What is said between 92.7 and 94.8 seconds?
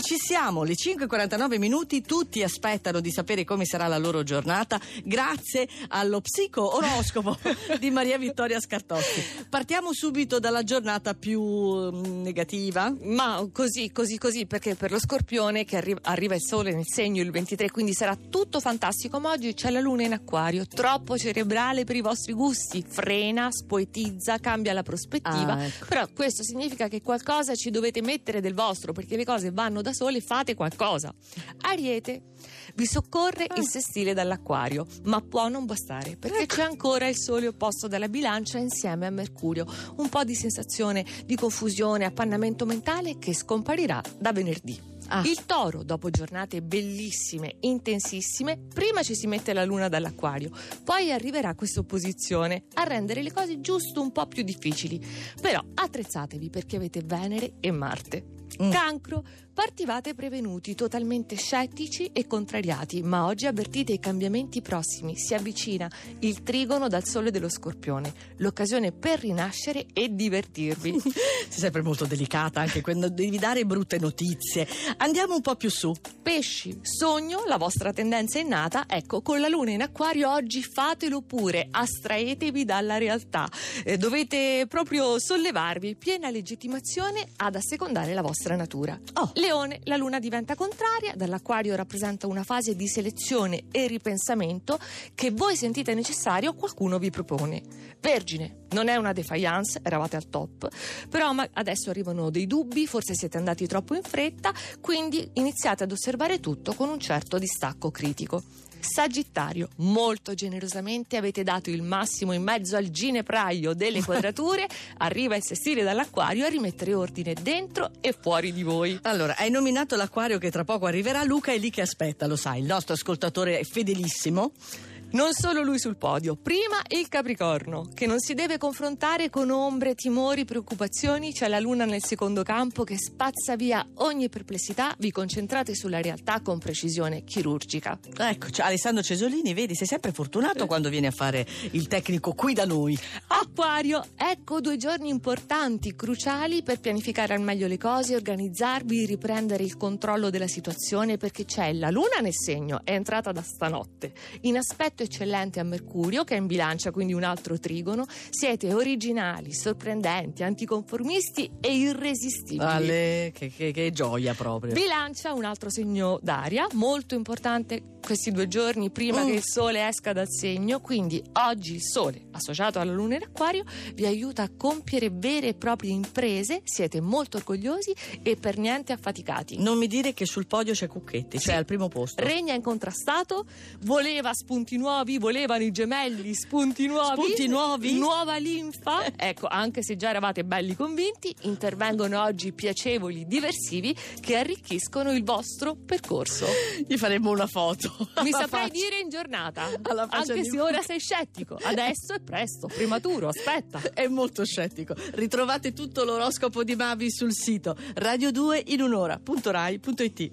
di selezione e ripensamento